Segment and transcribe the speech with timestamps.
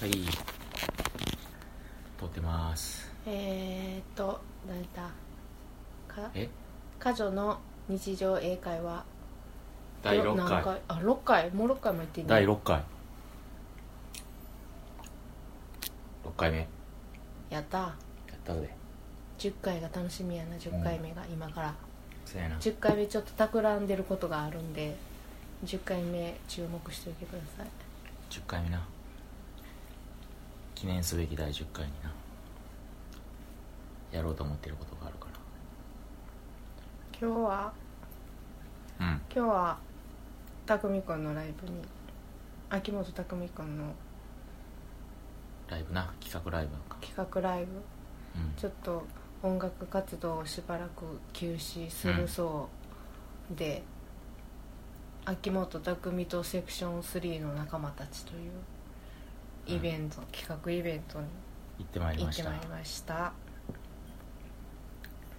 [0.00, 0.12] はい。
[2.18, 3.10] 撮ってます。
[3.26, 5.10] えー、っと何だ？
[6.06, 6.30] か？
[6.34, 6.48] え？
[7.00, 7.58] 家女の
[7.88, 9.04] 日常英会話。
[10.02, 10.80] 第6何回？
[10.86, 11.50] あ6回？
[11.50, 12.76] もう6回も言ってんね第6回。
[16.24, 16.58] 6回目。
[16.58, 16.66] や
[17.50, 17.86] やった。
[17.88, 17.92] っ
[18.44, 18.70] たぜ。
[19.38, 21.74] 10回が楽しみやな10回目が、今から。
[22.24, 22.56] そうやな。
[22.56, 24.96] 10回目ちょっと企んでることがあるんで
[25.64, 27.66] 10回目注目しておいてください。
[28.30, 28.86] 10回目な
[30.78, 32.12] 記念すべき第10回にな。
[34.12, 35.26] やろうと思ってることがあるか
[37.20, 37.72] 今日は？
[39.00, 39.06] らうん。
[39.06, 39.78] 今日は
[40.66, 41.80] たくんのライブに。
[42.70, 43.86] 秋元たくみくんの
[45.68, 46.12] ライブな？
[46.20, 46.96] 企画ライブか。
[47.00, 47.72] 企画ライブ。
[48.40, 48.52] うん。
[48.56, 49.04] ちょっと
[49.42, 52.68] 音楽活動をしばらく休止するそ
[53.52, 53.82] うで、
[55.24, 58.52] 秋元匠とセクション3の仲間たちという
[59.68, 61.26] イベント、企画イベントに
[61.78, 62.50] 行ってまいりましてた。
[62.50, 63.32] 行っまいりました。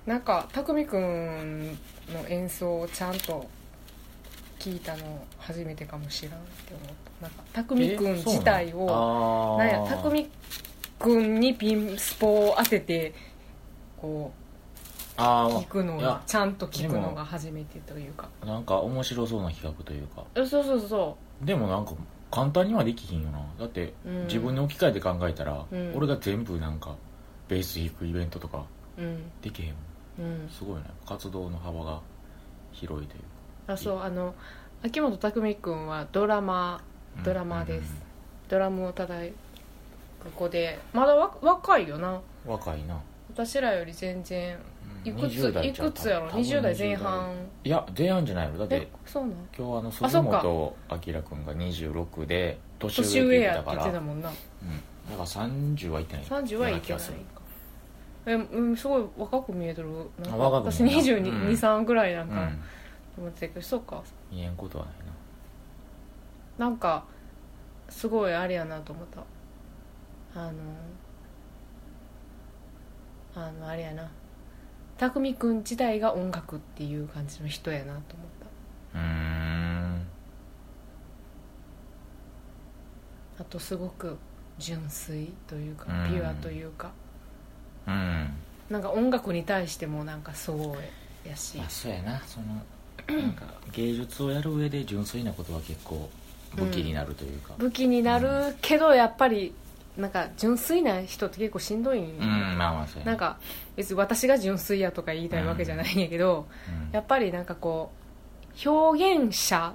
[0.06, 1.70] なんか匠くん
[2.14, 3.48] の演奏をちゃんと
[4.58, 6.88] 聞いたの初めてかもしれんって思っ
[7.20, 7.28] た。
[7.28, 9.68] なんか匠くん自体をなん？
[9.68, 10.30] や匠
[10.98, 13.14] くんにピンスポを当てて
[13.98, 14.32] こ
[15.18, 18.30] う聞くのいやがちゃんと聞くのが初めてというか。
[18.46, 20.24] なんか面白そうな企画というか。
[20.36, 21.94] そうそうそでもなんか
[22.32, 23.40] 簡単にはできひんよな。
[23.60, 24.24] だってうん。
[24.26, 25.94] 自分に置き換えて考えたら、うん。
[25.96, 26.96] 俺が全部なんか
[27.48, 28.66] ベース弾くイベントとか
[28.98, 29.32] ううん。
[29.42, 29.74] できへん
[30.22, 30.32] もん。
[30.44, 30.50] うん。
[30.50, 32.02] すごいね活動の幅が
[32.72, 33.22] 広いという。
[33.68, 34.34] あそうあの
[34.84, 36.82] 秋元匠くんはドラマ
[37.18, 37.24] うん。
[37.24, 37.94] ドラマーです、
[38.48, 39.32] ドラムを叩い
[40.24, 40.80] ここで。
[40.94, 42.12] まだわ若いよな。
[42.46, 43.00] うん若いな。
[43.34, 44.58] 私らより全然
[45.04, 46.28] いくつ20代いくつやろ？
[46.28, 47.32] 多分20代前半。
[47.64, 54.30] いや前半じゃないよだってえそうなん今日あのそ鈴本明君が26で年年上やって言ってたもんな。
[54.30, 54.36] うん、
[55.10, 56.26] だから30はいってない。
[56.26, 57.02] 30はいけない
[58.26, 59.88] えうんすごい若く見えてる。
[60.20, 61.54] なんか私見える2 2うん。
[61.54, 62.64] 3ぐらいなんかうん。
[63.18, 64.02] 思ってたけど、そうか。
[64.32, 64.94] 見えんことはない
[66.58, 67.06] なんか
[67.90, 69.22] すごいあれやなと思った。
[70.40, 70.54] あの
[73.36, 74.10] あのあれやな
[75.00, 78.02] 匠くん自体が音楽っていう感じの人やなと思っ
[78.92, 79.00] た。
[79.00, 80.08] なうーん。
[83.40, 84.18] あとすごく
[84.58, 86.10] 純粋というかうん。
[86.10, 86.92] ピュアというか、
[87.88, 88.30] うん。
[88.70, 91.58] なんか音楽に対してもなんかそうやし。
[91.58, 92.22] まあそうやな。
[92.28, 92.48] その
[93.22, 96.10] なんか芸術をやる上で純粋なことは結構
[96.56, 97.54] 武器になるというか。
[97.58, 99.54] 武器になるけどやっぱり
[100.00, 102.02] なんか純粋な人って結構しんどい。
[102.02, 103.38] んようん、まあまあそうやなんか
[103.76, 106.92] 別に私が純粋やとか言いたいわけじゃないんやけど、うん。
[106.94, 107.92] やっぱりなんかこ
[108.66, 109.74] う表現者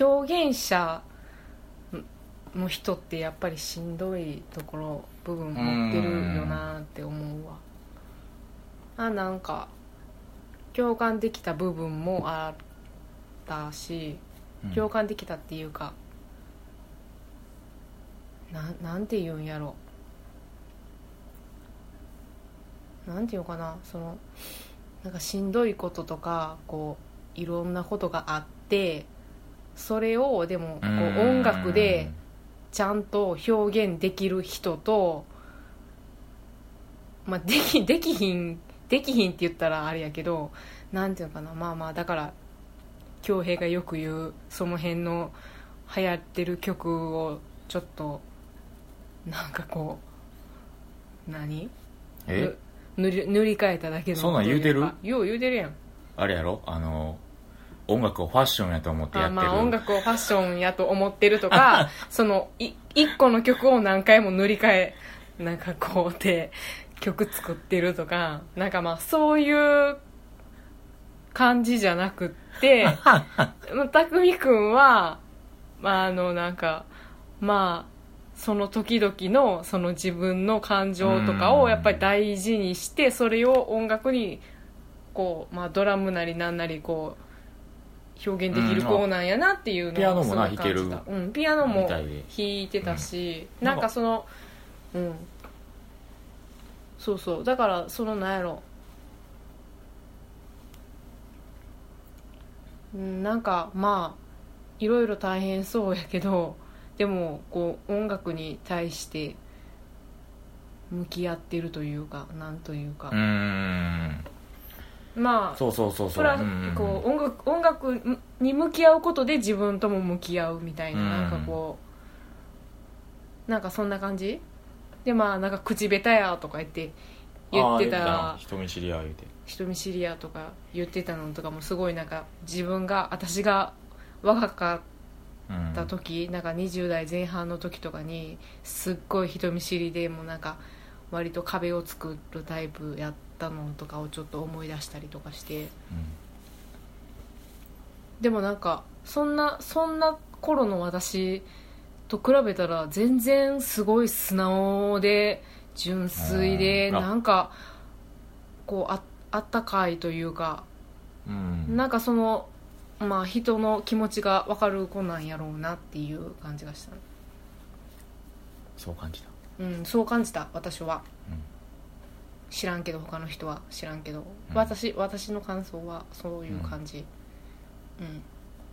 [0.00, 1.02] 表現者
[2.54, 7.56] の人ってやっぱりしんどいところ部分持ってるよなって思うわ。
[8.96, 9.68] あなんか
[10.72, 12.54] 共感できた部分もあっ
[13.46, 14.18] たし
[14.64, 14.70] うん。
[14.70, 15.92] 共感できたっていうか、
[18.54, 19.74] なんなんて言うんやろ。
[23.06, 23.76] なんて言うのかな。
[23.82, 24.16] その
[25.02, 26.96] なんかしんどいこととかこ
[27.36, 29.04] ういろんなことがあって
[29.74, 32.10] それをでもこう音楽で
[32.70, 35.26] ちゃんと表現できる人と、
[37.26, 40.52] まあ、できできひんできひんって言ったらあれやけど
[40.92, 41.52] なんていうのかな。
[41.54, 42.32] まあまあだから
[43.22, 45.32] 恭平がよく言うその辺の
[45.96, 48.20] 流行ってる曲をちょっと
[49.26, 49.98] なんかこ
[51.28, 51.70] う何？
[52.26, 52.54] え？
[52.96, 54.80] ぬ塗り塗り替えただけのそんなん言うてる？
[55.02, 55.74] よう言うてるやん。
[56.16, 56.62] あれやろ？
[56.66, 57.18] あの
[57.86, 59.40] 音楽をファッションやと思ってやってる。
[59.40, 64.94] あまあ音楽をファッションやと思ってるとか そのい一個の曲を何回も塗り替え
[65.38, 66.50] なんかこうで
[67.00, 69.96] 曲作ってるとかなんかまあそういう
[71.32, 75.18] 感じじゃなくって まあ匠くんは
[75.80, 76.84] まああのなんか
[77.40, 77.93] まあ
[78.36, 84.40] その時々のその自分の感情とかをやっぱり大事にしてそれを音楽に
[85.12, 90.90] こう、まあ、ドラムなりなんなりこう表現できる子なんやなっていうのをすごい感じ。
[90.90, 92.02] たうん、ピアノも弾
[92.36, 92.68] い。
[92.68, 93.66] てたし、うん。
[93.66, 94.26] なんかその
[94.94, 95.14] うん。
[96.98, 97.44] そうそう。
[97.44, 98.62] だからそのなんやろ
[102.94, 104.24] うんなんかまあ
[104.78, 106.56] いろいろ大変そうやけど
[106.96, 109.36] でもこう音楽に対して
[110.90, 113.08] 向き合ってるというかなんというか。
[113.08, 114.24] うー、ん。
[115.16, 116.24] まあそうそうそうそう。
[116.74, 121.08] こう音楽音楽に向き合うことで自分とも向き合うみたいな,、うん。
[121.10, 121.78] なんかこ
[123.46, 124.40] なんかそんな感じ？
[125.04, 126.92] でまあなんか口下手やとか言って
[127.52, 129.24] 言ってた人見知りや言うて。
[129.46, 133.72] 人見知りやとか言ってたのとかもすごいなんか自分が私が
[134.22, 134.93] 若かうんった
[135.86, 140.56] 時、なんか20代前半の時とかにすっごい人見知りでもうなんか
[141.10, 145.68] 割と壁を作るタイプやったのとかをちょっと思い出したりとかして。
[148.20, 151.42] でもなんかそんなそんな頃の私
[152.08, 155.42] と比べたら全然すごい素直で
[155.74, 156.96] 純粋でうん。
[156.96, 157.50] あなんか
[158.66, 160.64] こうああったかいというか
[161.28, 162.48] うん、うん、なんかその
[163.00, 166.92] まあ人の気持ちが分かる子なんやろうなっていう感じがした
[168.76, 169.28] そう感じた。
[169.60, 171.02] うんそう感じた私は。
[171.30, 171.38] うん。
[172.50, 174.20] 知らんけど他の人は知らんけど、
[174.50, 174.56] うん。
[174.56, 177.04] 私私の感想はそういう感じ。
[178.00, 178.20] うん、だか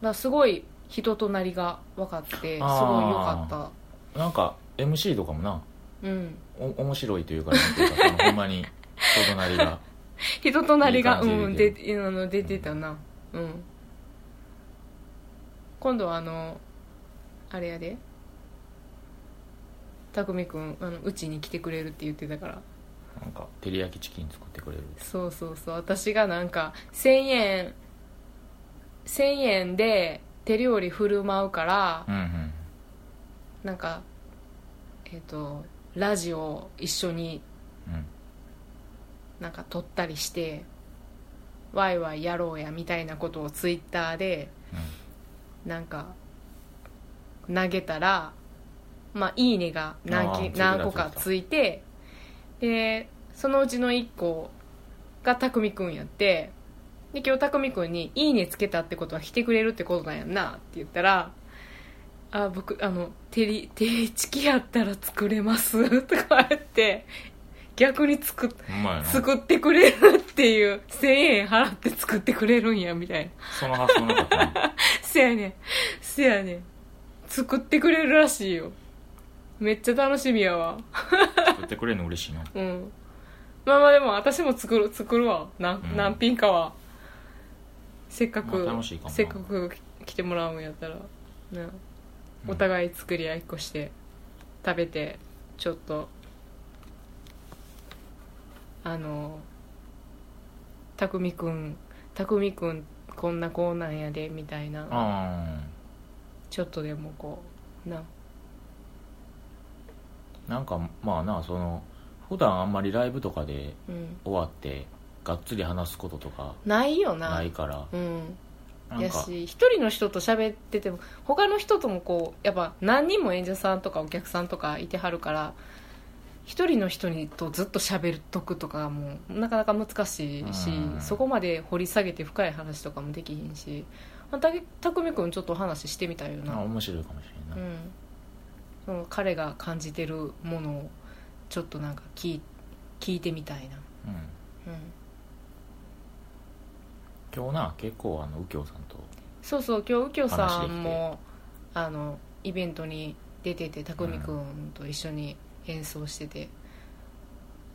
[0.02, 3.50] らすごい人となりが分かってすごい良かっ
[4.14, 4.20] た。
[4.20, 5.62] なんか MC とかもな。
[6.04, 6.36] うん。
[6.60, 8.66] お面白いというかなんていうかそのほんまに
[8.98, 9.80] 人となりが。
[10.42, 12.96] 人となりがいい感じでうんであの出てたな。
[13.34, 13.64] うん
[15.82, 16.58] 今度はあの
[17.50, 17.98] あれやで。
[20.14, 22.62] 匠くんあのうちに来てくれるって言ってたから。
[23.20, 24.84] なんか照り焼きチキン作ってくれる。
[24.98, 25.76] そうそうそう。
[25.76, 27.74] 私がなんか1000円
[29.06, 32.54] 1000円で手料理振る舞うからうんうん。
[33.64, 34.02] なんか
[35.06, 37.42] えっ、とラジオ一緒に
[37.88, 38.06] うん。
[39.40, 40.64] なんか撮ったりして
[41.74, 44.50] ワイワイやろうやみたいなことをツイッターで
[45.66, 46.08] なんか
[47.54, 48.34] 投げたら
[49.14, 51.84] まあいいねが何何個かついて
[52.60, 54.50] でそのうちの1個
[55.24, 56.52] がたくんやって
[57.14, 61.32] で今日たくんに「いいねつけたってことは来てくれるってことなんやんな」って言ったら
[62.32, 67.06] 「あ僕あの照り照りチキやったら作れます」とか言って
[67.82, 69.06] 逆に作っほんまやな。
[69.06, 73.32] 作ってくれるっていう1000円払って作ってくれるんやみたいな。
[73.60, 74.74] その発想なかったな。
[75.02, 75.54] せやねん。
[76.00, 76.64] せやねん。
[77.26, 78.72] 作ってくれるらしいよ。
[79.60, 80.78] めっちゃ楽しみやわ。
[81.48, 82.44] 作ってくれるの嬉しいな。
[82.54, 82.92] うん。
[83.66, 85.48] まあまあでも私も作る作るわ。
[85.58, 86.74] な、ん何品かは。
[88.10, 89.16] せっかく、まあ楽しいかもな。
[89.16, 89.72] せっかく
[90.06, 90.98] 来てもらうんやったら
[91.52, 91.68] な。
[92.48, 93.92] お互い作り合いっこして
[94.64, 95.18] 食べて
[95.58, 96.10] ちょっと
[98.84, 99.40] あの
[100.98, 101.76] たくみくん
[102.14, 102.84] たくみくん
[103.16, 104.88] こんな子なんやでみたいな。
[104.90, 105.60] あ
[106.50, 107.42] ちょっとでもこ
[107.86, 107.98] うな。
[107.98, 108.02] あ
[110.48, 111.82] なんかまあなその
[112.30, 114.18] 普段あんまりライブとかでうん。
[114.24, 114.86] 終わって
[115.24, 117.30] がっつり話すこととかないよな。
[117.30, 117.86] ないから。
[117.92, 118.36] うん。
[118.90, 119.06] なんか。
[119.06, 125.54] やし一人の人と喋ってても他の人ともこうやっぱ何人も演者さんとかお客さんとかいてはるから
[126.52, 131.02] 一人の人にとずっと喋るとくとかもなかなか難しいしうん。
[131.02, 133.86] そこまで掘り下げて深い話とかもできひんし
[134.30, 134.42] まあ
[134.82, 136.58] たくみくんちょっと話してみたいよな。
[136.58, 137.78] あ面白いかもしれんな、うん。
[138.86, 140.90] その彼が感じてるものを
[141.48, 142.42] ちょっとなんか聞い
[143.00, 143.78] 聞いてみたいな。
[144.08, 144.74] うん。
[144.74, 144.82] うん。
[147.34, 148.98] 今日な結構あの右京さんと
[149.42, 151.18] そうそう今日右京さんも
[151.74, 155.38] あのイベントに出てて匠くんと一緒に
[155.68, 156.50] 演奏してて、やっ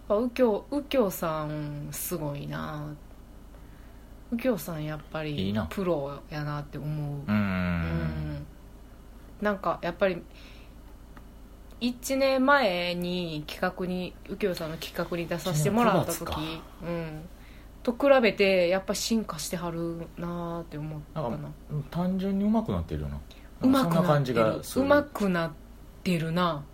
[0.08, 2.94] ぱ右京右京さんすごいな。
[4.32, 7.16] 右京さんやっぱりプロやなって思う。
[7.18, 8.46] ううんん。
[9.40, 10.22] なんかやっぱり
[11.80, 17.28] 1年前に企画に右京さんの企画に出させてもらった1時うん。
[17.82, 21.38] と比べてやっぱ進化してはるなーって思ったな。
[21.90, 23.20] 単純に上手くなってるよな。
[23.60, 24.62] うまくなる。
[24.76, 25.50] うまくなっ
[26.02, 26.64] てるな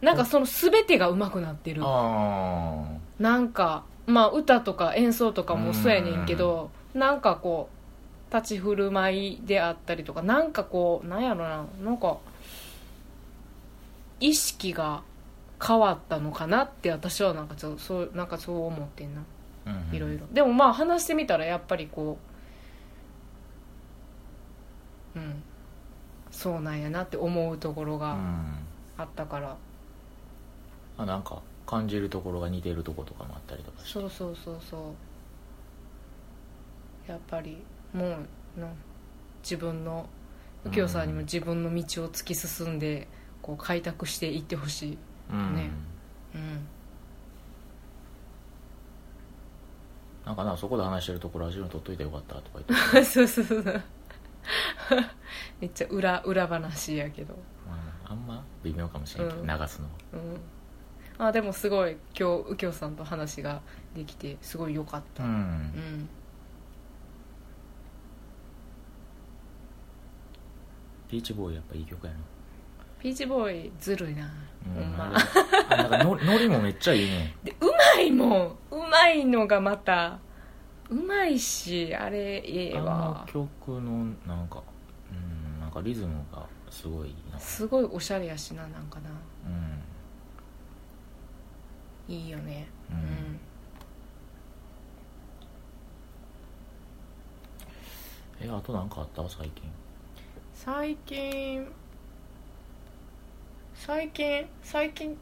[0.00, 1.82] なんかその全てがうまくなってる。
[1.84, 2.84] あ
[3.18, 7.68] なんかまあ歌とか演奏とかもそうやねんけどなんかこ
[8.30, 12.18] う立ち振る舞いであったりとかなんかこうなんやろななんか
[14.20, 15.02] 意識が
[15.64, 19.22] 変わったのかなって私はなんかちょそうなんかそう思ってんな。
[19.92, 20.26] いろいろ。
[20.32, 22.18] でもまあ話してみたらやっぱりこ
[25.14, 25.42] ううん
[26.30, 28.61] そうなんやなって思うところがうん
[28.98, 29.56] あったから、
[30.98, 33.92] あなんか感じるところが似てるところとかもあったりとかして。
[33.92, 34.94] そうそうそうそ
[37.08, 37.10] う。
[37.10, 37.58] やっぱり
[37.92, 38.16] も
[38.56, 38.68] うな
[39.42, 40.08] 自分の
[40.64, 43.08] 右京さんにも自分の道を突き進んで
[43.40, 44.98] こう開拓していってほしい。
[45.32, 45.56] うん。
[45.56, 45.70] ね
[46.34, 46.66] うん。
[50.24, 53.64] なんかなそこで話してるところラジオに撮っといてよかったとか言って、 そうそうそう。
[55.60, 57.34] めっちゃ裏裏話やけど。
[57.34, 57.51] うん
[58.12, 59.46] あんま微妙かもしれんけど、うん。
[59.46, 60.40] 流すのうん。
[61.26, 63.60] あでもすごい今日右京さんと話が
[63.94, 65.22] できてすごい良かった。
[65.24, 65.32] ううん。
[65.32, 66.08] ん
[71.08, 72.18] ピーチボーイやっぱいい曲やな。
[73.00, 74.30] ピーチボーイずるいな、
[74.74, 75.12] ほんま。
[75.68, 77.34] あれあなんかの ノリもめっちゃいいね。
[77.42, 77.66] でう
[77.96, 78.56] まいもん。
[78.70, 80.18] うまいのがまた
[80.88, 84.62] うまいしあれええあわの曲のなんか
[85.10, 85.14] う
[85.56, 87.38] んなんかリズムがすごいな。
[87.38, 89.10] すごいおしゃれやしななんかな。
[92.08, 92.14] うん。
[92.14, 92.66] いいよね。
[92.90, 93.00] ううん。
[93.00, 93.40] ん
[98.40, 99.22] えあとなんかあった？
[99.28, 99.70] 最近。
[100.54, 101.68] 最近
[103.74, 105.16] 最近最近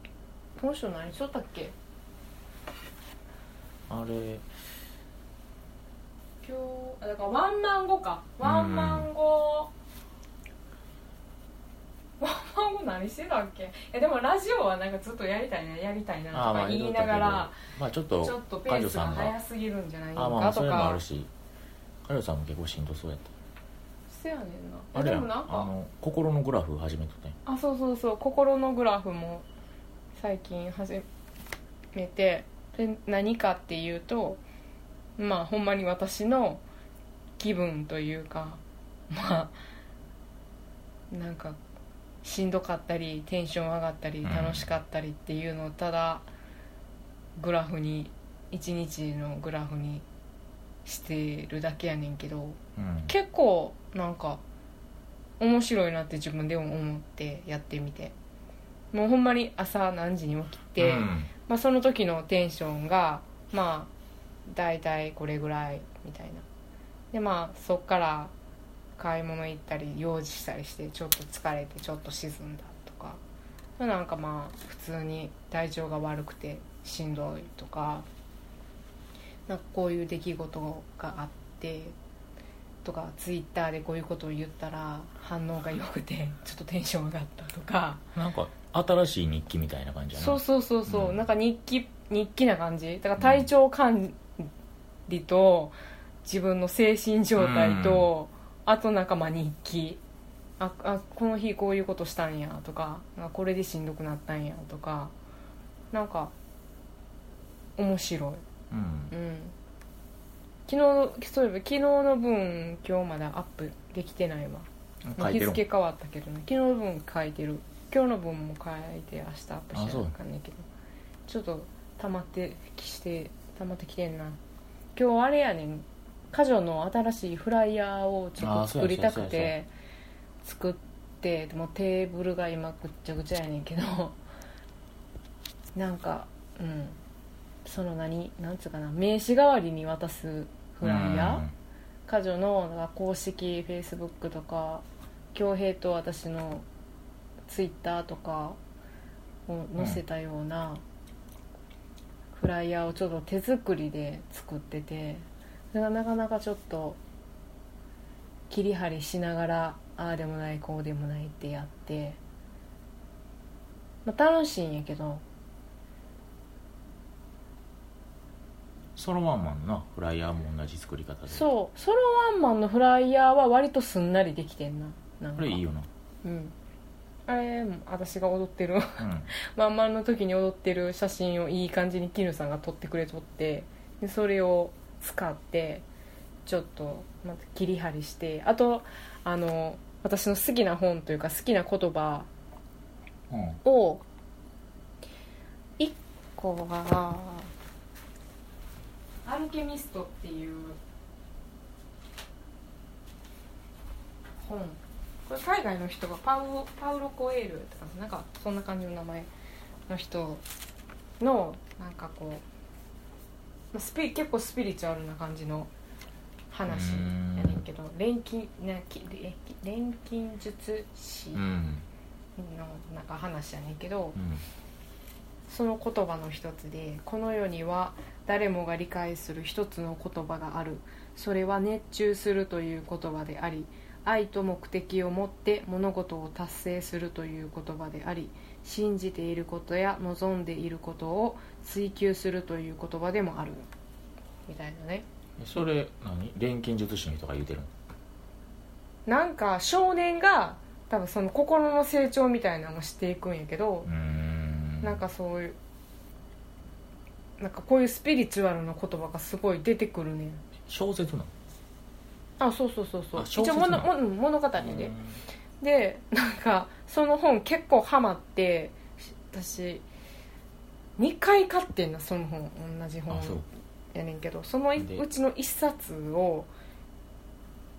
[0.59, 1.69] この人何しとったっけ？
[3.89, 4.39] あれ。
[6.47, 6.63] 今日
[7.01, 8.23] あだからワンマン後か。
[8.39, 9.69] ワンマン後、
[12.61, 13.71] ワンマン後何してたっけ？
[13.93, 21.25] えでもラジオはなんかずっとやりたいなやりたいなとか言いながらまあちょっとちょっとペースが早すぎるんじゃないあまあまかとあそれもあかるし。
[22.07, 23.29] カジョさんも結構しんどそうやった。
[24.11, 24.77] せやねんな。
[24.93, 27.37] あでもなんかあの心のグラフ始めとったんや。
[27.45, 28.17] あそうそうそう。
[28.17, 29.41] 心のグラフも
[30.21, 31.01] 最近始
[31.95, 32.43] めて
[32.75, 34.35] で何かっていうと
[35.17, 36.59] まあほんまに私の
[37.37, 38.55] 気分というか
[39.09, 39.49] まあ
[41.15, 41.53] なんか
[42.23, 44.35] しんどかったりテンション上がったりうん。
[44.35, 46.21] 楽しかったりっていうのをただ
[47.41, 48.09] グラフに
[48.51, 50.01] 一日のグラフに
[50.85, 53.03] してるだけやねんけどうん。
[53.07, 54.37] 結構なんか
[55.39, 58.11] 面白いなって自分でも思ってやってみて。
[58.93, 61.23] もうほんまに朝何時に起きて、うん。
[61.47, 64.01] まあ、その時のテンションがまあ
[64.53, 66.33] 大体これぐらいみたいな。
[67.11, 68.27] でまあそっから
[69.01, 73.15] 買い物行ったり用事したりしてちょっと疲れてちょっと沈んだとか。
[73.79, 78.01] なんかまあ普通に体調が悪くてしんどいとか。
[79.47, 81.27] なんかこういう出来事があっ
[81.59, 81.81] て。
[82.83, 87.97] とかツイッターでこういうことを言ったら反応が良くて ちょっとテンション上がったとか。
[88.15, 91.17] なんか新しい日記みたいな感じそうそうそうそう、うん。
[91.17, 92.99] なんか日記日記な感じ。
[93.01, 94.13] だから体調管
[95.09, 95.71] 理と
[96.23, 98.27] 自分の精神状態と、
[98.71, 99.97] あとなんかまあ日記。
[100.59, 105.09] ああこの日こういうことしたんやとかあこれでしんどくなったんやとか
[105.91, 106.29] なんか
[107.77, 108.29] 面白い。
[108.71, 109.17] うん。
[109.17, 109.37] うん。
[110.67, 114.59] 昨日そういえば昨日の分今日まだアップできてないわ。
[115.19, 115.45] 書いてる。
[115.47, 116.43] 日付変わったけどね。
[116.47, 117.59] 昨日の分書いてる。
[117.93, 120.57] 今日の分も書いて明日アップしなあかんねんけど。
[121.27, 121.61] ちょっと
[121.97, 124.25] 溜まってきして溜まってきてんな。
[124.97, 125.83] 今日あれやねん
[126.31, 129.65] 家女の新しいフライヤーをちょっと作りたくて
[130.43, 130.73] 作っ
[131.21, 134.11] てでもテーブルが今ぐっちゃぐちゃやねんけど
[135.75, 136.25] なんか
[136.59, 136.87] うん。
[137.65, 140.45] その何なんつうかな名刺代わりに渡す
[140.79, 144.81] フライヤー、家女の公式フェイスブックとか
[145.33, 146.59] 恭平と私の
[147.47, 148.53] ツイッターとか
[149.47, 150.75] を載せたような
[152.41, 155.15] フライヤーをちょっと手作りで作ってて
[155.71, 156.95] それがなかなかちょっと
[158.49, 162.13] 切り張りしながらああでもないこうでもないってやって、
[164.05, 165.17] まあ、楽しいんやけど。
[168.95, 171.27] ソロワンマンのなフライヤーも同じ作り方で。
[171.29, 171.97] そうソロ
[172.31, 174.87] ワンマンのフライヤーは割とすんなりできてんな。
[175.21, 175.37] なんか。
[175.37, 175.81] これいいよな。
[176.25, 176.51] うん。
[177.25, 178.75] あれも私が踊ってる。
[178.75, 178.81] うん。
[179.55, 183.63] まんまんの時に踊ってる写真をいい感じに絹さんが撮ってくれとって
[184.01, 185.81] でそれを使って
[186.45, 188.81] ちょっとまた切り張りしてあと
[189.23, 192.23] あの私の好きな本というか好きな言葉
[193.31, 193.55] うん。
[193.65, 193.99] を
[195.79, 195.91] 1
[196.35, 197.15] 個は
[199.25, 200.55] 「アルケミスト」っていう
[204.49, 204.59] 本。
[205.29, 209.23] これ海外の人がパウロパウロ・コエールとかなんかそんな感じの名前
[209.89, 210.37] の人
[211.21, 212.37] のなんかこうまあ
[213.77, 215.67] スピ結構スピリチュアルな感じの
[216.49, 224.37] 話やねんけど錬金なき錬錬金術師のうんなんか話やねんけど、うん
[225.49, 227.91] その言葉の一つでこの世には
[228.25, 230.77] 誰もが理解する一つの言葉がある。
[231.15, 233.65] それは熱中するという言葉であり
[234.03, 238.29] 愛と目的を持って物事を達成するという言葉であり
[238.63, 243.51] 信じていることや望んでいることを追求するという言葉でもある
[244.47, 245.03] みたいなね。
[245.45, 246.31] それ何？
[246.37, 247.61] 錬金術師の人が言うてる
[249.07, 249.17] の？
[249.17, 250.55] なんか少年が
[250.89, 253.85] 多分その心の成長みたいなのもしていくんやけど
[254.83, 255.53] なんかそういう
[257.41, 260.29] なんかこういうスピリチュアルな言葉がすごい出てくるね
[260.67, 261.25] 小説なの？
[262.47, 263.23] あそうそうそうそう。
[263.23, 263.97] 一応説なの？
[263.97, 264.91] 物語で、
[265.63, 268.69] でなんかその本結構ハマって
[269.31, 269.81] 私
[270.99, 273.17] 2回買ってんなその本同じ本。
[273.17, 273.37] あそう。
[273.93, 276.45] やねんけどそのでうちの1冊を